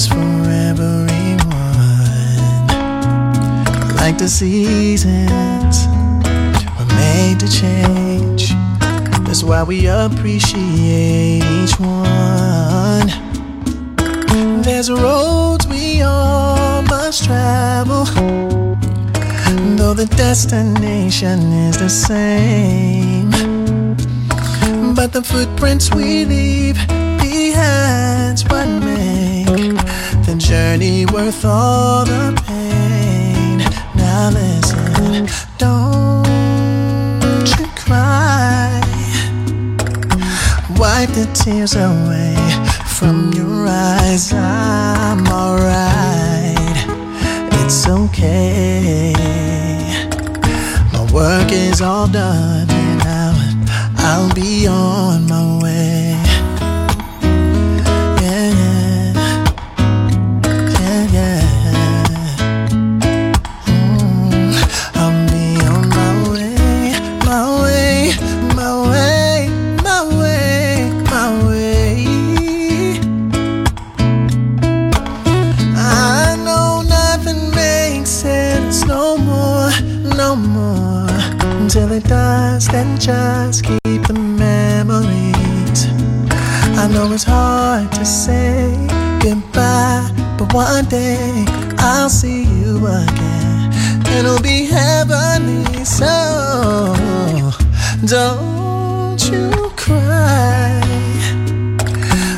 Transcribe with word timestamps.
Purpose 0.00 0.08
for 0.08 0.50
everyone. 0.50 1.38
Like 3.96 4.18
the 4.18 4.28
seasons 4.28 5.86
were 6.78 6.94
made 6.96 7.40
to 7.40 7.48
change. 7.48 8.54
That's 9.26 9.42
why 9.42 9.62
we 9.62 9.86
appreciate 9.86 11.42
each 11.44 11.78
one. 11.78 13.08
There's 14.62 14.90
roads 14.90 15.66
we 15.66 16.02
all 16.02 16.82
must 16.82 17.24
travel. 17.24 18.04
Though 19.76 19.94
the 19.94 20.06
destination 20.16 21.52
is 21.52 21.78
the 21.78 21.88
same, 21.88 23.30
but 24.94 25.12
the 25.12 25.22
footprints 25.22 25.92
we 25.94 26.24
leave 26.24 26.76
behind's 27.18 28.44
what 28.44 28.89
the 30.30 30.36
journey 30.36 31.06
worth 31.06 31.44
all 31.44 32.04
the 32.04 32.40
pain. 32.46 33.58
Now 33.96 34.30
listen, 34.30 35.26
don't 35.58 36.24
you 37.58 37.66
cry. 37.74 38.80
Wipe 40.78 41.10
the 41.10 41.28
tears 41.34 41.74
away 41.74 42.36
from 42.86 43.32
your 43.32 43.66
eyes. 43.66 44.32
I'm 44.32 45.26
alright. 45.26 46.78
It's 47.60 47.88
okay. 47.88 49.12
My 50.92 51.12
work 51.12 51.50
is 51.50 51.80
all 51.80 52.06
done 52.06 52.70
and 52.70 52.98
now 52.98 53.34
I'll 53.96 54.32
be 54.34 54.68
on 54.68 55.26
my 55.26 55.58
way. 55.62 55.99
Until 82.12 82.74
and 82.74 83.00
just 83.00 83.62
keep 83.62 84.02
the 84.08 84.14
memories. 84.14 85.86
I 86.76 86.88
know 86.92 87.12
it's 87.12 87.22
hard 87.22 87.92
to 87.92 88.04
say 88.04 88.74
goodbye, 89.22 90.10
but 90.36 90.52
one 90.52 90.86
day 90.86 91.44
I'll 91.78 92.10
see 92.10 92.42
you 92.42 92.84
again. 92.84 93.72
It'll 94.18 94.42
be 94.42 94.64
heavenly, 94.64 95.84
so 95.84 96.96
don't 98.04 99.20
you 99.30 99.70
cry. 99.76 100.82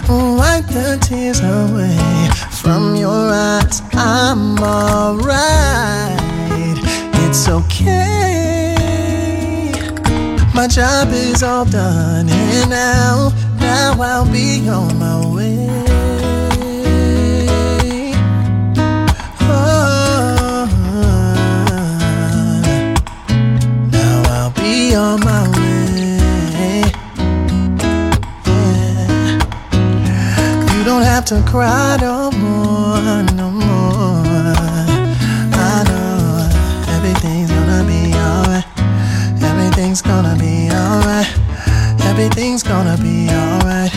Wipe 0.07 0.67
the 0.67 0.99
tears 1.01 1.41
away 1.41 2.29
from 2.61 2.95
your 2.95 3.33
eyes. 3.33 3.81
I'm 3.95 4.59
alright. 4.59 6.12
My 10.63 10.69
job 10.69 11.11
is 11.11 11.43
all 11.43 11.65
done, 11.65 12.29
and 12.31 12.71
now, 12.71 13.33
now 13.59 14.01
I'll 14.01 14.31
be 14.31 14.69
on 14.69 14.97
my 14.97 15.27
way. 15.35 15.67
Oh, 19.41 20.69
now 23.91 24.23
I'll 24.29 24.53
be 24.53 24.95
on 24.95 25.19
my 25.25 25.49
way. 25.59 26.85
Yeah. 30.07 30.79
You 30.79 30.85
don't 30.85 31.03
have 31.03 31.25
to 31.25 31.43
cry 31.51 31.97
no 32.01 32.31
more, 32.31 33.01
Everything's 42.25 42.63
gonna 42.63 42.97
be 42.99 43.29
alright. 43.31 43.93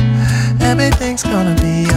Everything's 0.59 1.21
gonna 1.21 1.53
be 1.61 1.85
alright, 1.85 1.94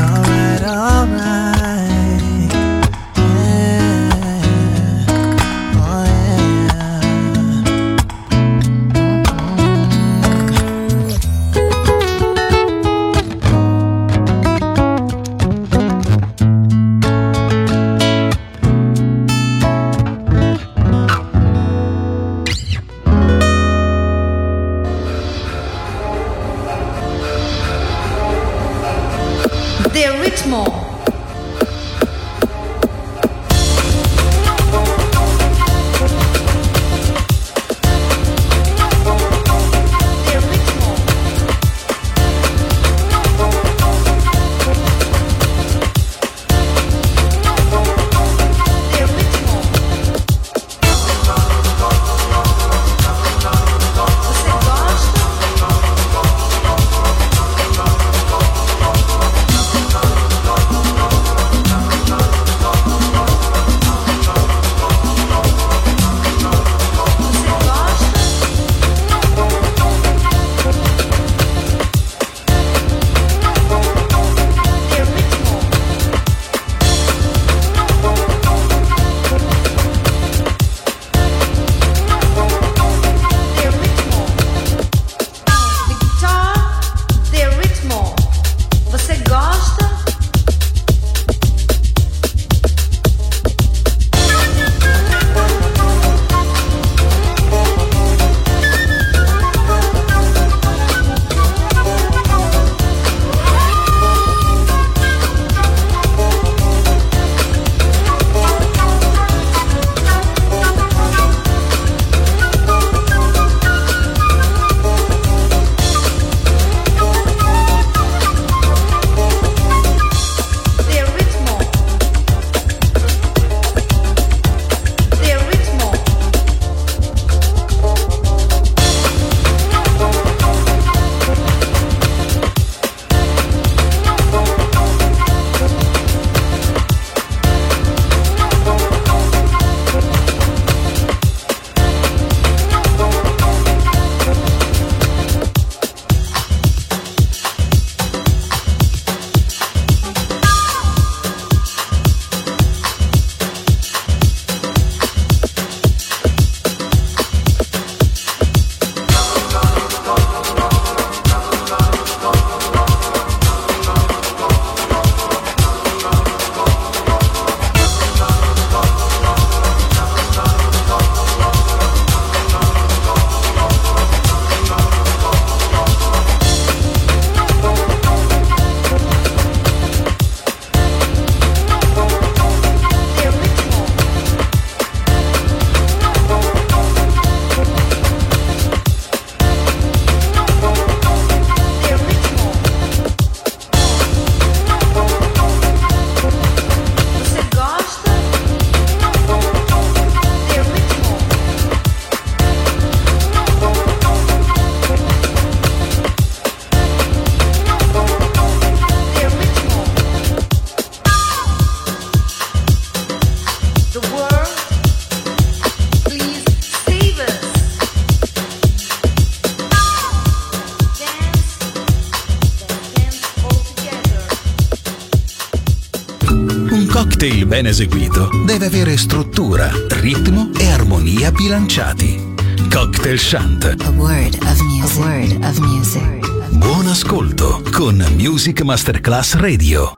ben 227.48 227.66
eseguito 227.66 228.28
deve 228.44 228.66
avere 228.66 228.96
struttura, 228.96 229.70
ritmo 229.88 230.50
e 230.60 230.70
armonia 230.70 231.32
bilanciati. 231.32 232.34
Cocktail 232.70 233.18
Shant. 233.18 233.64
A 233.64 233.90
word 233.90 234.34
of 234.42 234.60
music. 234.60 235.00
A 235.00 235.00
Word 235.00 235.44
of 235.44 235.58
music. 235.58 236.56
Buon 236.58 236.86
ascolto 236.86 237.62
con 237.72 238.04
Music 238.16 238.62
Masterclass 238.62 239.34
Radio. 239.36 239.94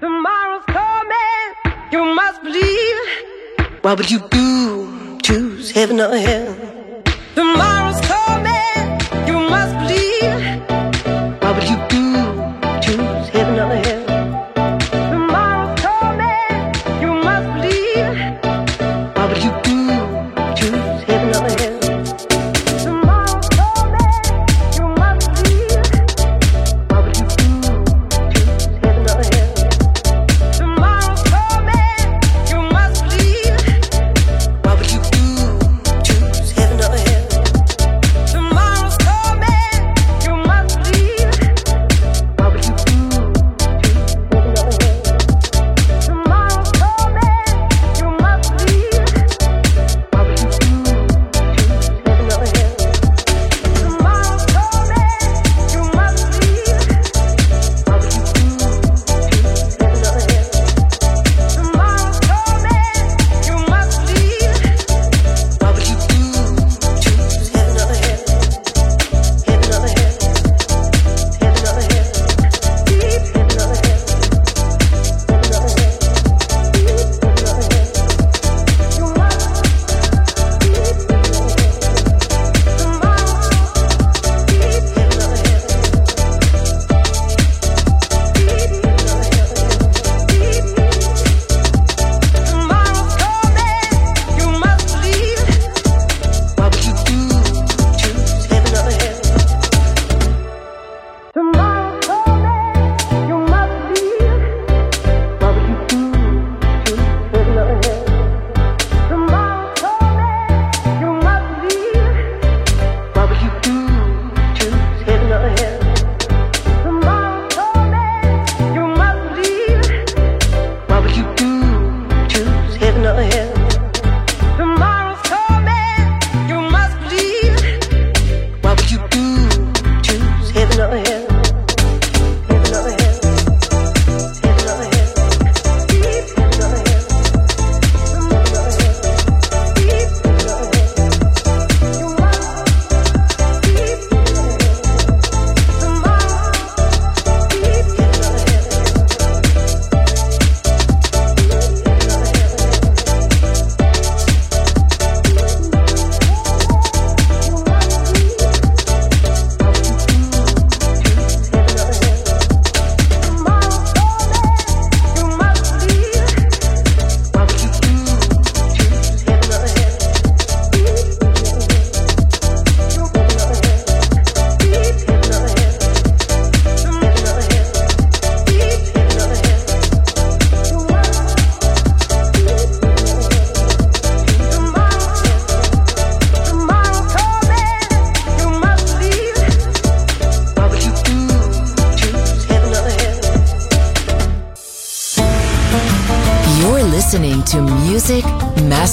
Tomorrow's 0.00 0.64
coming, 0.66 1.54
you 1.92 2.04
must 2.14 2.42
believe. 2.42 2.98
What 3.82 3.98
would 3.98 4.10
you 4.10 4.20
do 4.28 5.18
to 5.22 5.62
heaven 5.72 6.00
or 6.00 6.16
hell? 6.16 6.63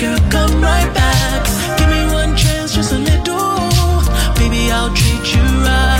girl, 0.00 0.18
come 0.30 0.62
right 0.62 0.92
back. 0.94 1.44
Give 1.78 1.88
me 1.90 2.02
one 2.12 2.34
chance, 2.34 2.74
just 2.74 2.92
a 2.92 2.98
little. 2.98 4.00
Baby, 4.40 4.70
I'll 4.72 4.92
treat 4.94 5.34
you 5.34 5.42
right. 5.66 5.99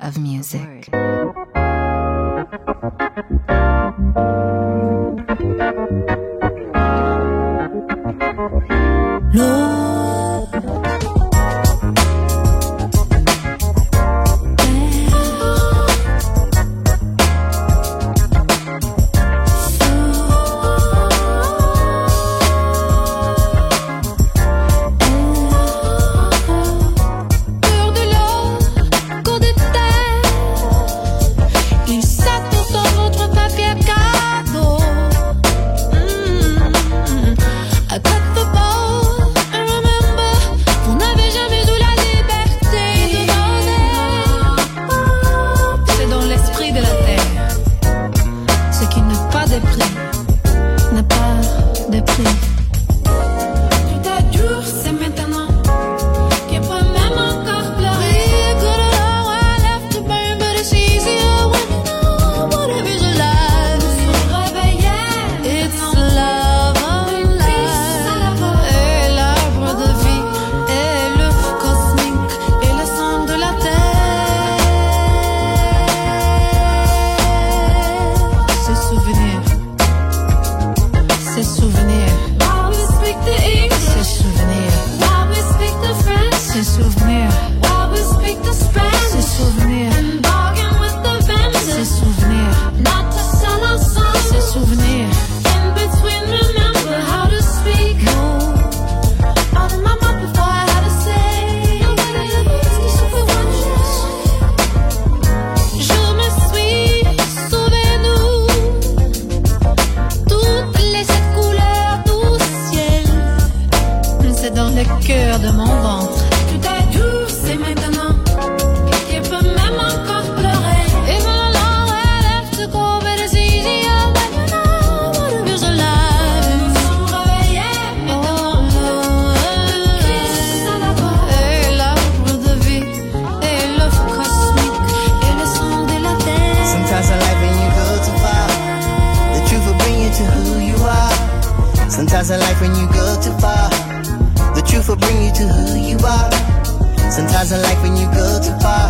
In 147.51 147.61
life 147.63 147.81
when 147.83 147.97
you 147.97 148.07
go 148.15 148.39
too 148.39 148.55
far, 148.63 148.87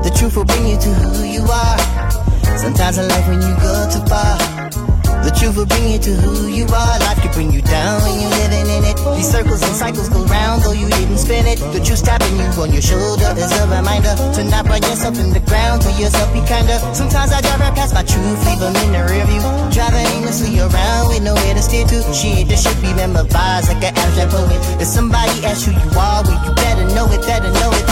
the 0.00 0.08
truth 0.16 0.34
will 0.34 0.48
bring 0.48 0.64
you 0.66 0.80
to 0.80 0.88
who 0.96 1.28
you 1.28 1.44
are. 1.44 1.76
Sometimes 2.56 2.96
in 2.96 3.06
life 3.06 3.28
when 3.28 3.42
you 3.44 3.52
go 3.60 3.84
too 3.92 4.00
far, 4.08 4.32
the 5.20 5.28
truth 5.36 5.60
will 5.60 5.68
bring 5.68 5.92
you 5.92 5.98
to 6.00 6.12
who 6.24 6.48
you 6.48 6.64
are. 6.72 6.96
Life 7.04 7.20
can 7.20 7.32
bring 7.36 7.52
you 7.52 7.60
down 7.60 8.00
when 8.00 8.16
you're 8.16 8.32
living 8.32 8.64
in 8.72 8.82
it. 8.88 8.96
These 9.12 9.28
circles 9.28 9.60
and 9.60 9.76
cycles 9.76 10.08
go 10.08 10.24
round, 10.24 10.62
though 10.64 10.72
you 10.72 10.88
didn't 10.88 11.18
spin 11.18 11.44
it. 11.44 11.60
The 11.76 11.84
truth 11.84 12.00
tapping 12.00 12.40
you 12.40 12.48
on 12.56 12.72
your 12.72 12.80
shoulder 12.80 13.28
is 13.36 13.52
a 13.52 13.68
reminder 13.68 14.16
to 14.16 14.40
not 14.48 14.64
put 14.64 14.80
yourself 14.80 15.20
in 15.20 15.36
the 15.36 15.44
ground. 15.44 15.82
To 15.84 15.92
yourself, 16.00 16.32
be 16.32 16.40
kinder. 16.48 16.80
Sometimes 16.96 17.28
I 17.28 17.44
drive 17.44 17.60
right 17.60 17.76
past 17.76 17.92
my 17.92 18.04
truth, 18.08 18.40
leave 18.48 18.62
'em 18.62 18.72
in 18.88 18.92
the 18.96 19.04
rear 19.04 19.26
view. 19.28 19.44
Driving 19.68 20.06
aimlessly 20.16 20.56
around 20.64 21.12
with 21.12 21.20
nowhere 21.20 21.52
to 21.52 21.60
steer 21.60 21.84
to. 21.92 22.00
Shit, 22.14 22.48
this 22.48 22.64
should 22.64 22.80
be 22.80 22.94
memorized 22.94 23.68
like 23.68 23.84
an 23.84 23.92
abstract 23.92 24.32
poet. 24.32 24.60
If 24.80 24.88
somebody 24.88 25.44
asks 25.44 25.68
who 25.68 25.72
you 25.72 25.90
are, 26.00 26.24
well, 26.24 26.40
you 26.40 26.52
better 26.56 26.75
know 26.94 27.10
it, 27.12 27.22
better 27.22 27.50
know 27.52 27.70
it, 27.72 27.85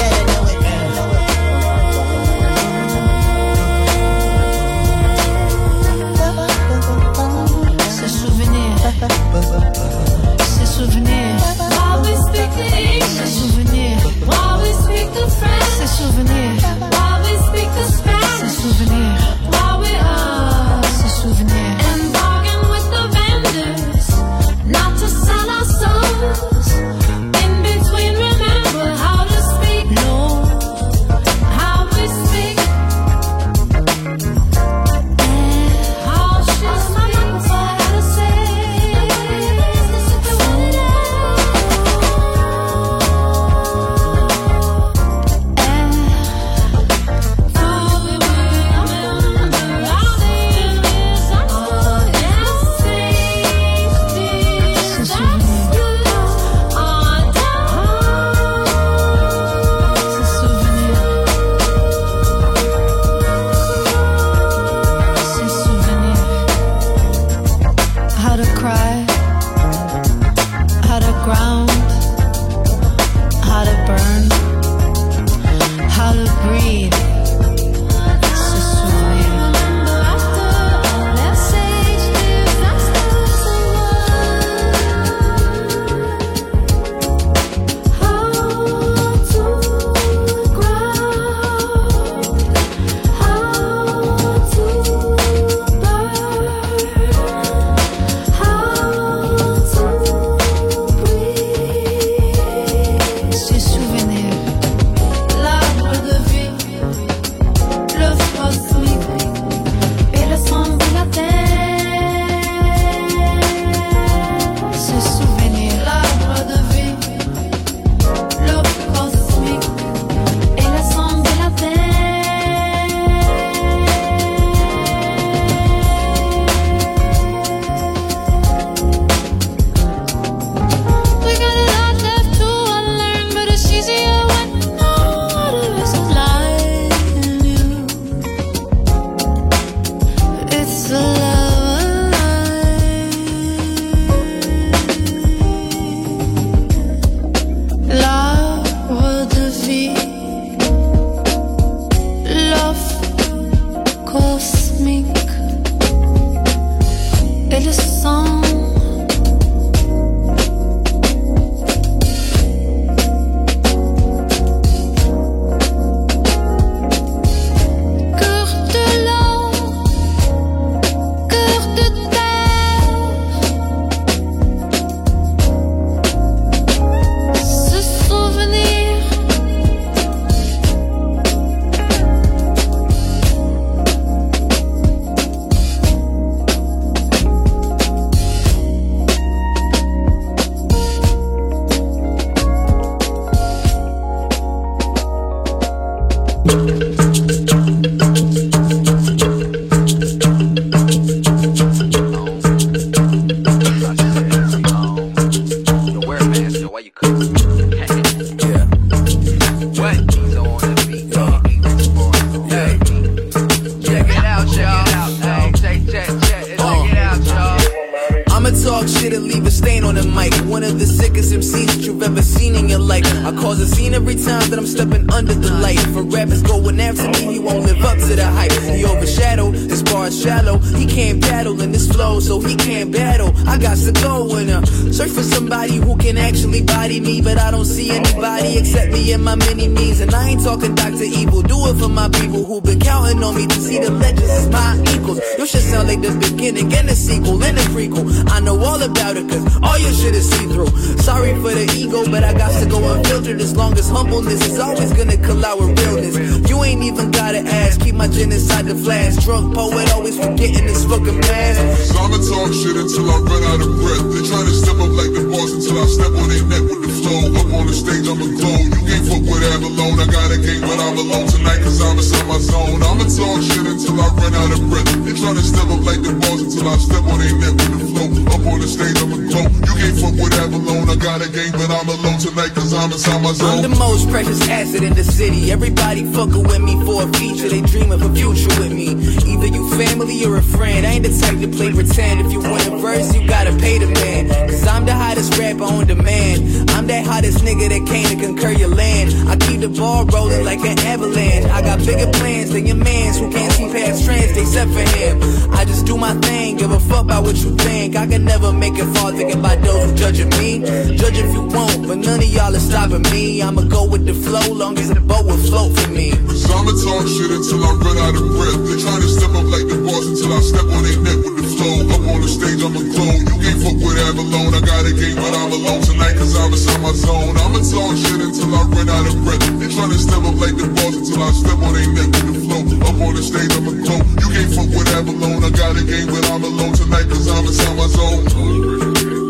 Avalon. 280.45 280.91
I 280.91 280.97
got 280.97 281.25
a 281.25 281.31
game, 281.31 281.53
but 281.53 281.71
I'm 281.71 281.89
alone 281.89 282.19
tonight 282.19 282.53
cause 282.55 282.75
I'm 282.75 282.93
inside 282.93 283.23
my 283.23 283.33
I'm 283.41 283.63
the 283.63 283.75
most 283.81 284.11
precious 284.11 284.47
asset 284.49 284.83
in 284.83 284.93
the 284.93 285.05
city. 285.05 285.51
Everybody 285.51 286.05
fucking 286.13 286.43
with 286.43 286.61
me 286.61 286.75
for 286.85 287.03
a 287.05 287.09
feature. 287.15 287.49
They 287.49 287.63
dream 287.63 287.91
of 287.91 288.03
a 288.03 288.13
future 288.15 288.53
with 288.61 288.73
me. 288.73 288.93
Either 288.93 289.47
you 289.47 289.71
family 289.79 290.25
or 290.27 290.37
a 290.37 290.43
friend. 290.43 290.87
I 290.87 290.93
ain't 290.93 291.05
the 291.05 291.17
type 291.19 291.41
to 291.41 291.49
play 291.49 291.73
pretend. 291.73 292.21
If 292.21 292.33
you 292.33 292.41
want 292.41 292.67
a 292.67 292.77
verse, 292.77 293.15
you 293.15 293.27
gotta 293.27 293.57
pay 293.57 293.79
the 293.79 293.87
man. 293.87 294.44
Cause 294.65 294.73
I'm 294.73 294.87
the 294.87 294.95
hottest 294.95 295.37
rapper 295.37 295.65
on 295.65 295.87
demand. 295.87 296.71
I'm 296.71 296.87
that 296.87 297.05
hottest 297.05 297.45
nigga 297.45 297.69
that 297.69 297.85
came 297.85 298.09
to 298.09 298.17
conquer 298.17 298.53
your 298.57 298.73
land. 298.73 299.13
I 299.29 299.37
keep 299.37 299.61
the 299.61 299.69
ball 299.69 300.07
rolling 300.07 300.43
like 300.43 300.61
an 300.61 300.79
avalanche. 300.79 301.45
I 301.53 301.61
got 301.61 301.85
bigger 301.85 302.11
plans 302.17 302.49
than 302.49 302.65
your 302.65 302.77
mans 302.77 303.19
who 303.19 303.31
can't 303.31 303.53
see 303.53 303.69
past 303.69 304.07
trends. 304.07 304.33
They 304.33 304.45
set 304.47 304.69
for 304.69 304.81
him. 304.97 305.21
I 305.53 305.67
just 305.67 305.85
do 305.85 305.99
my 305.99 306.15
thing. 306.15 306.57
Give 306.57 306.71
a 306.71 306.81
fuck 306.81 307.05
about 307.05 307.25
what 307.25 307.37
you 307.37 307.55
think. 307.57 307.95
I 307.95 308.07
can 308.07 308.25
never 308.25 308.55
make 308.55 308.73
it 308.79 308.89
far 308.97 309.13
thinking 309.13 309.39
about 309.39 309.61
those 309.61 309.85
who 309.85 309.97
judging 309.97 310.31
me. 310.41 310.65
Judge 310.97 311.19
if 311.19 311.31
you 311.35 311.43
want, 311.43 311.87
but 311.87 311.99
none 311.99 312.21
of 312.21 312.31
y'all 312.33 312.55
is 312.55 312.65
stopping 312.65 313.03
me. 313.13 313.43
I'ma 313.43 313.69
go 313.69 313.85
with 313.85 314.07
the 314.07 314.15
flow, 314.15 314.49
long 314.49 314.79
as 314.79 314.89
the 314.89 315.01
boat 315.01 315.27
will 315.27 315.37
float 315.45 315.77
for 315.77 315.91
me. 315.91 316.13
So 316.33 316.49
I'ma 316.57 316.73
talk 316.73 317.05
shit 317.05 317.29
until 317.29 317.61
I 317.69 317.73
run 317.85 317.99
out 318.01 318.17
of 318.17 318.25
breath. 318.33 318.57
They 318.65 318.81
tryna 318.81 319.13
step 319.13 319.29
up 319.29 319.45
like 319.45 319.69
the 319.69 319.77
boss 319.85 320.09
until 320.09 320.33
I 320.33 320.41
step 320.41 320.65
on 320.73 320.83
their 320.89 321.01
neck 321.05 321.21
with 321.21 321.34
the 321.45 321.51
flow. 321.57 321.77
Up 321.93 322.05
on 322.09 322.21
the 322.25 322.29
stage, 322.29 322.61
I'ma 322.65 322.81
glow. 322.81 323.13
You 323.21 323.37
can't 323.41 323.61
fuck 323.61 323.77
with 323.77 323.99
Avalon. 324.01 324.55
I 324.57 324.61
got 324.65 324.89
a 324.89 324.93
game, 324.93 325.17
but 325.17 325.33
I'm 325.37 325.53
alone 325.53 325.83
tonight 325.85 326.17
cause 326.17 326.35
I'm 326.37 326.53
inside 326.53 326.81
my 326.81 326.93
zone. 326.93 327.37
I'ma 327.37 327.61
talk 327.61 327.93
shit 328.01 328.21
until 328.21 328.55
I 328.55 328.63
run 328.73 328.89
out 328.89 329.07
of 329.07 329.17
breath. 329.25 329.45
They 329.61 329.69
tryna 329.69 329.99
step 330.01 330.25
up 330.25 330.37
like 330.41 330.57
the 330.57 330.69
boss 330.73 330.97
until 330.97 331.21
I 331.23 331.31
step 331.33 331.59
on 331.61 331.73
their 331.77 331.89
neck 331.93 332.11
with 332.25 332.35
the 332.35 332.43
flow. 332.49 332.63
Up 332.89 332.97
on 333.01 333.13
the 333.15 333.23
stage, 333.23 333.53
I'ma 333.53 333.73
glow. 333.85 334.01
You 334.25 334.29
can't 334.33 334.51
fuck 334.57 334.69
with 334.73 334.89
Avalon. 334.97 335.45
I 335.45 335.51
got 335.53 335.77
a 335.77 335.85
game, 335.85 336.09
but 336.09 336.25
I'm 336.33 336.43
alone 336.45 336.73
tonight 336.73 337.07
cause 337.09 337.29
I'm 337.29 337.45
inside 337.45 337.77
my 337.77 337.89
zone. 337.93 339.24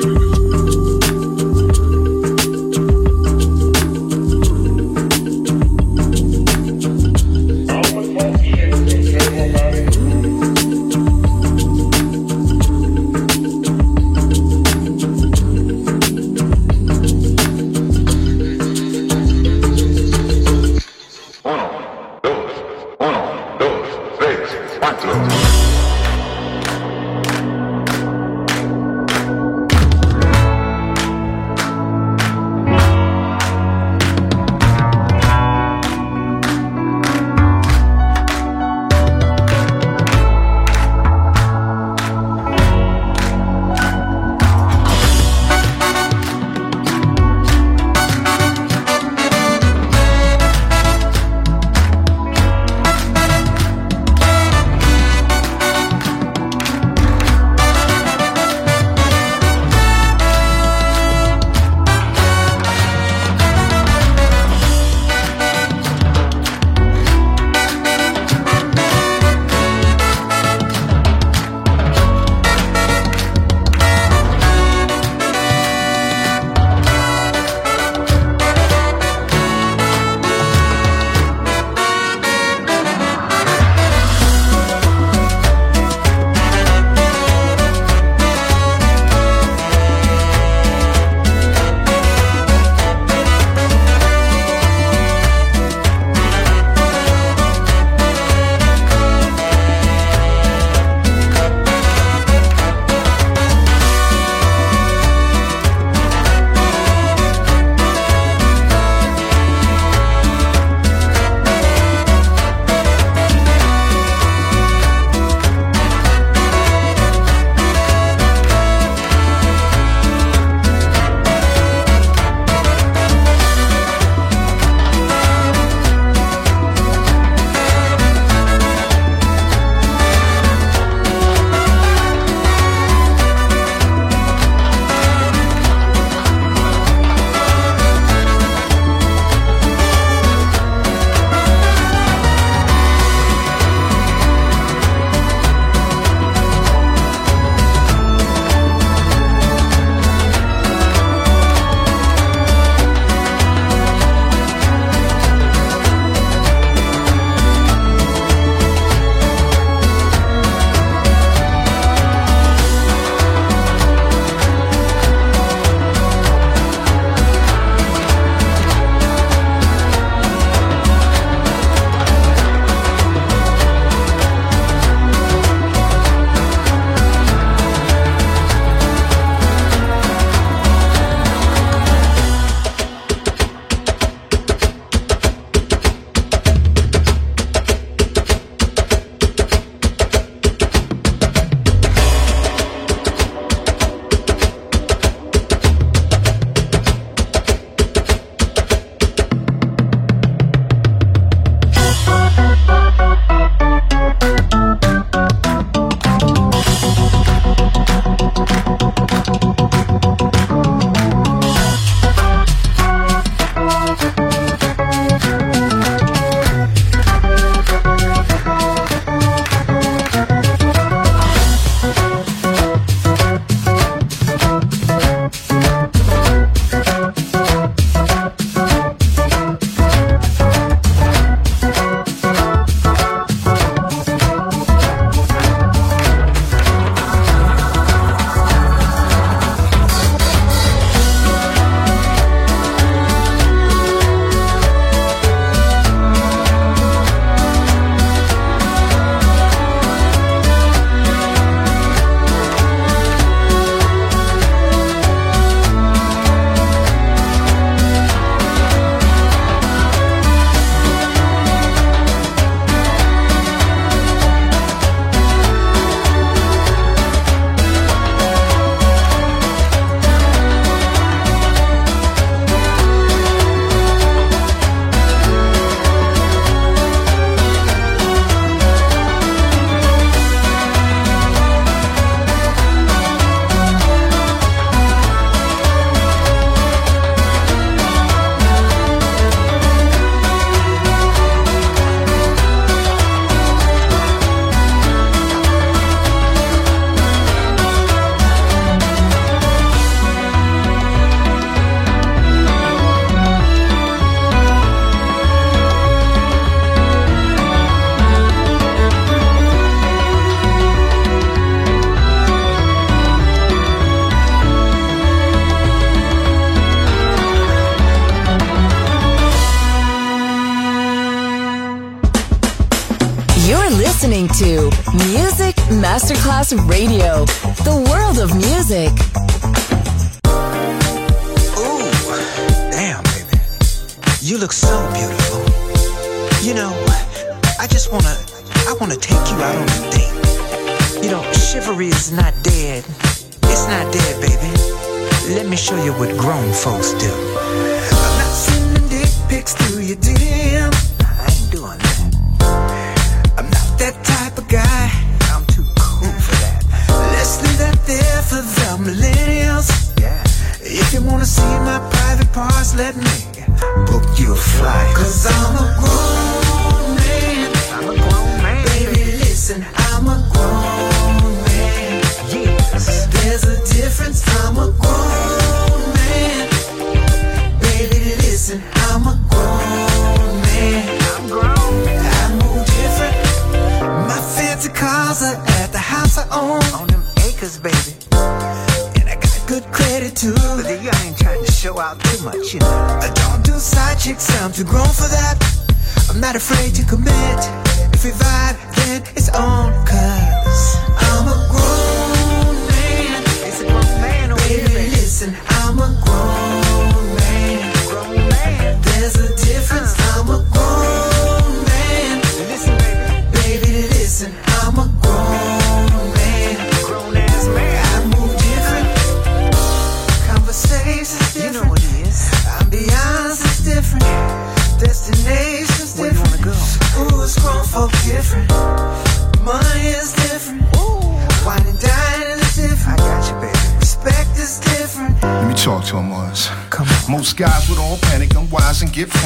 not 396.35 396.43
afraid 396.43 396.75
to 396.75 396.85
commit. 396.85 397.64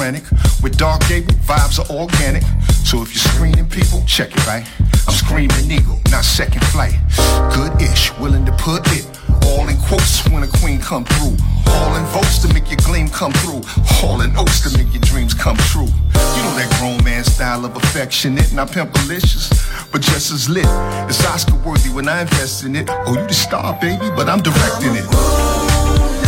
Atlantic. 0.09 0.31
With 0.63 0.79
Clark 0.79 1.07
Gable, 1.09 1.35
vibes 1.45 1.79
are 1.79 1.91
organic. 1.93 2.43
So 2.85 3.03
if 3.03 3.13
you're 3.15 3.33
screening 3.33 3.69
people, 3.69 4.03
check 4.07 4.31
it, 4.33 4.47
right? 4.47 4.67
I'm 5.07 5.15
screaming 5.15 5.71
eagle, 5.71 6.01
not 6.11 6.25
second 6.25 6.65
flight. 6.67 6.95
Good-ish, 7.55 8.17
willing 8.19 8.47
to 8.47 8.53
put 8.53 8.87
it 8.93 9.07
all 9.47 9.69
in 9.69 9.77
quotes 9.77 10.27
when 10.29 10.43
a 10.43 10.47
queen 10.47 10.81
come 10.81 11.05
through. 11.05 11.37
All 11.69 11.95
in 11.97 12.05
votes 12.07 12.39
to 12.39 12.53
make 12.55 12.71
your 12.71 12.81
gleam 12.85 13.09
come 13.09 13.33
through. 13.33 13.63
All 14.03 14.21
in 14.23 14.35
oats 14.37 14.61
to 14.65 14.79
make 14.79 14.93
your 14.93 15.03
dreams 15.03 15.35
come 15.35 15.57
true. 15.57 15.87
You 15.87 16.43
know 16.45 16.55
that 16.57 16.75
grown 16.79 17.03
man 17.05 17.25
style 17.25 17.65
of 17.65 17.77
affectionate, 17.77 18.53
not 18.53 18.69
pimpalicious, 18.69 19.51
but 19.93 20.01
just 20.01 20.33
as 20.33 20.49
lit. 20.49 20.67
It's 21.09 21.25
Oscar 21.27 21.57
worthy 21.57 21.91
when 21.91 22.09
I 22.09 22.23
invest 22.23 22.65
in 22.65 22.77
it. 22.77 22.89
Oh, 22.91 23.15
you 23.15 23.27
the 23.27 23.35
star, 23.35 23.79
baby, 23.81 24.09
but 24.17 24.29
I'm 24.29 24.41
directing 24.41 24.95
it. 24.97 26.28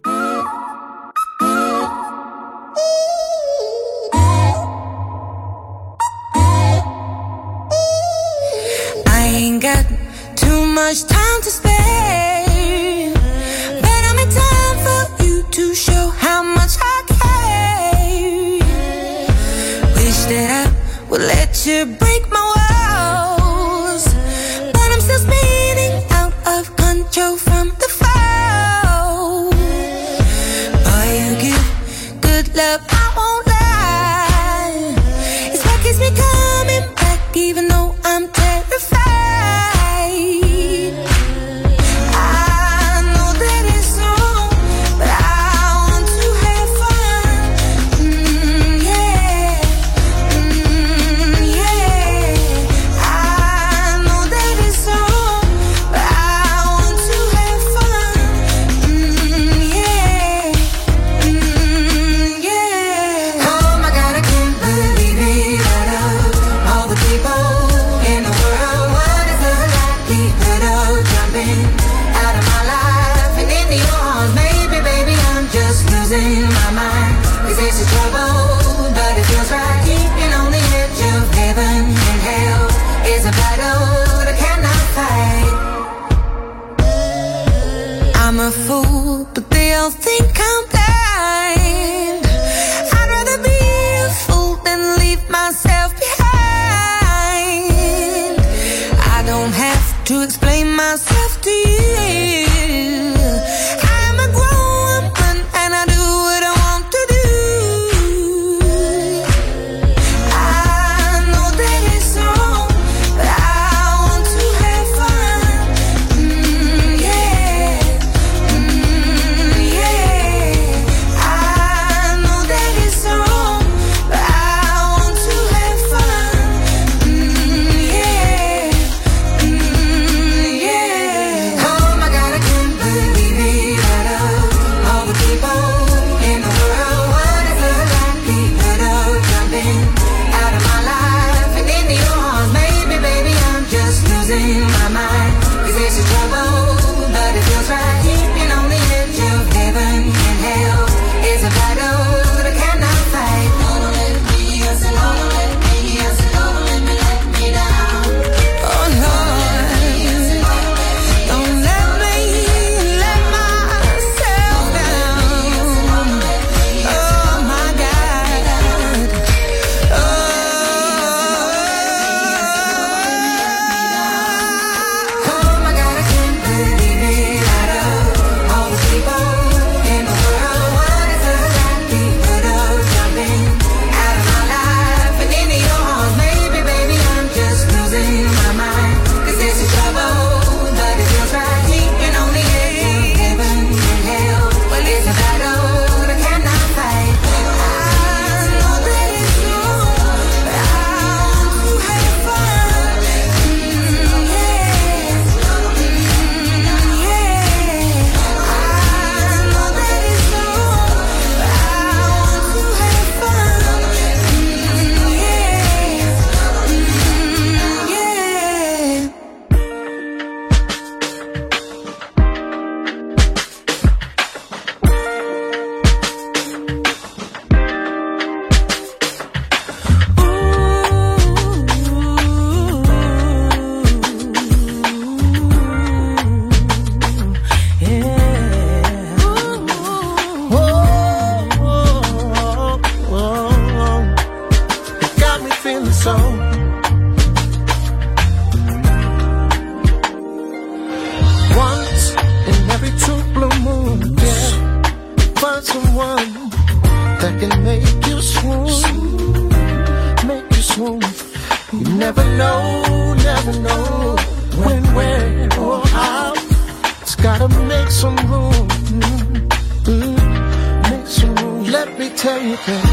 Never 261.89 262.23
know, 262.37 263.13
never 263.15 263.53
know 263.59 264.15
when, 264.63 264.83
where, 264.93 265.49
or 265.59 265.79
how. 265.87 266.33
It's 267.01 267.15
gotta 267.15 267.47
make 267.47 267.89
some 267.89 268.15
room. 268.31 268.67
Mm-hmm. 269.85 270.91
Make 270.91 271.07
some 271.07 271.35
room. 271.35 271.63
Let 271.65 271.97
me 271.99 272.09
tell 272.09 272.41
you 272.41 272.55
that 272.55 272.85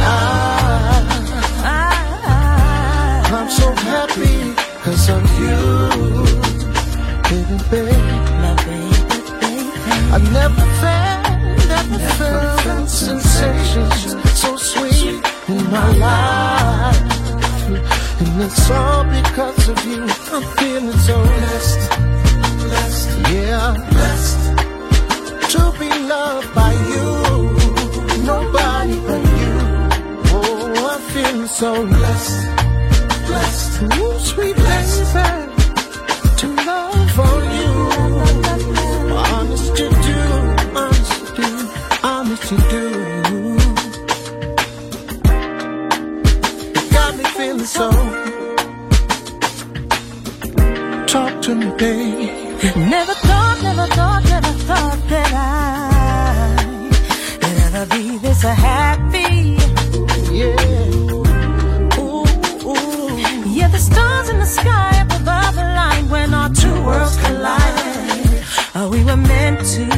I, 1.64 1.80
I, 2.34 3.41
am 3.41 3.51
so 3.51 3.72
happy 3.72 4.55
cause 4.82 5.09
of 5.11 5.22
you. 5.39 5.59
Baby, 7.28 7.57
baby. 7.70 7.97
My. 8.43 8.59
I 10.11 10.16
never 10.32 10.64
felt, 10.80 11.22
never, 11.68 11.99
never 11.99 12.57
felt 12.62 12.89
sensations 12.89 14.16
so 14.41 14.57
sweet 14.57 15.22
in 15.49 15.70
my 15.70 15.93
life. 15.99 16.67
And 18.20 18.42
it's 18.42 18.70
all 18.70 19.04
because 19.04 19.68
of 19.68 19.84
you. 19.86 20.02
I'm 20.32 20.42
feeling 20.56 20.98
so 21.08 21.22
blessed. 21.22 21.90
Blessed. 22.64 23.10
Yeah. 23.30 23.74
Blessed. 23.90 24.42
To 25.52 25.62
be 25.78 25.88
loved 26.12 26.54
by 26.54 26.72
you. 26.92 27.06
Nobody 28.24 28.96
but 29.06 29.22
you. 29.40 29.54
Oh, 30.34 30.90
I'm 30.90 31.00
feeling 31.12 31.46
so 31.46 31.86
blessed. 31.86 32.46
Blessed. 33.26 33.82
Ooh, 33.82 34.18
sweet 34.18 34.56
blessed. 34.56 35.14
baby. 35.14 35.52
To 36.40 36.46
love 36.70 37.10
for 37.18 37.36
you. 37.58 37.72
Honest 39.16 39.76
to 39.76 39.86
do. 40.08 40.20
Honest 40.76 41.12
to 41.26 41.42
do. 41.42 41.50
Honest 42.02 42.42
to 42.48 42.56
do. 42.70 42.97
so. 47.68 47.90
Talk 51.06 51.42
to 51.42 51.54
me, 51.54 51.68
baby. 51.76 52.26
Never 52.94 53.14
thought, 53.26 53.58
never 53.62 53.86
thought, 53.98 54.22
never 54.24 54.54
thought 54.68 55.00
that 55.12 55.30
I 55.34 56.64
would 57.42 57.58
ever 57.66 57.84
be 57.94 58.18
this 58.18 58.42
happy. 58.42 59.58
Yeah. 60.32 60.56
Ooh, 62.00 62.24
ooh. 62.72 63.18
Yeah, 63.58 63.68
the 63.68 63.82
stars 63.90 64.28
in 64.30 64.38
the 64.38 64.50
sky 64.60 64.92
above 65.02 65.54
the 65.54 65.68
line 65.80 66.08
when 66.08 66.32
our 66.32 66.50
two 66.50 66.76
worlds 66.86 67.16
collide. 67.18 68.44
Oh, 68.76 68.88
we 68.90 69.04
were 69.04 69.16
meant 69.16 69.60
to. 69.74 69.97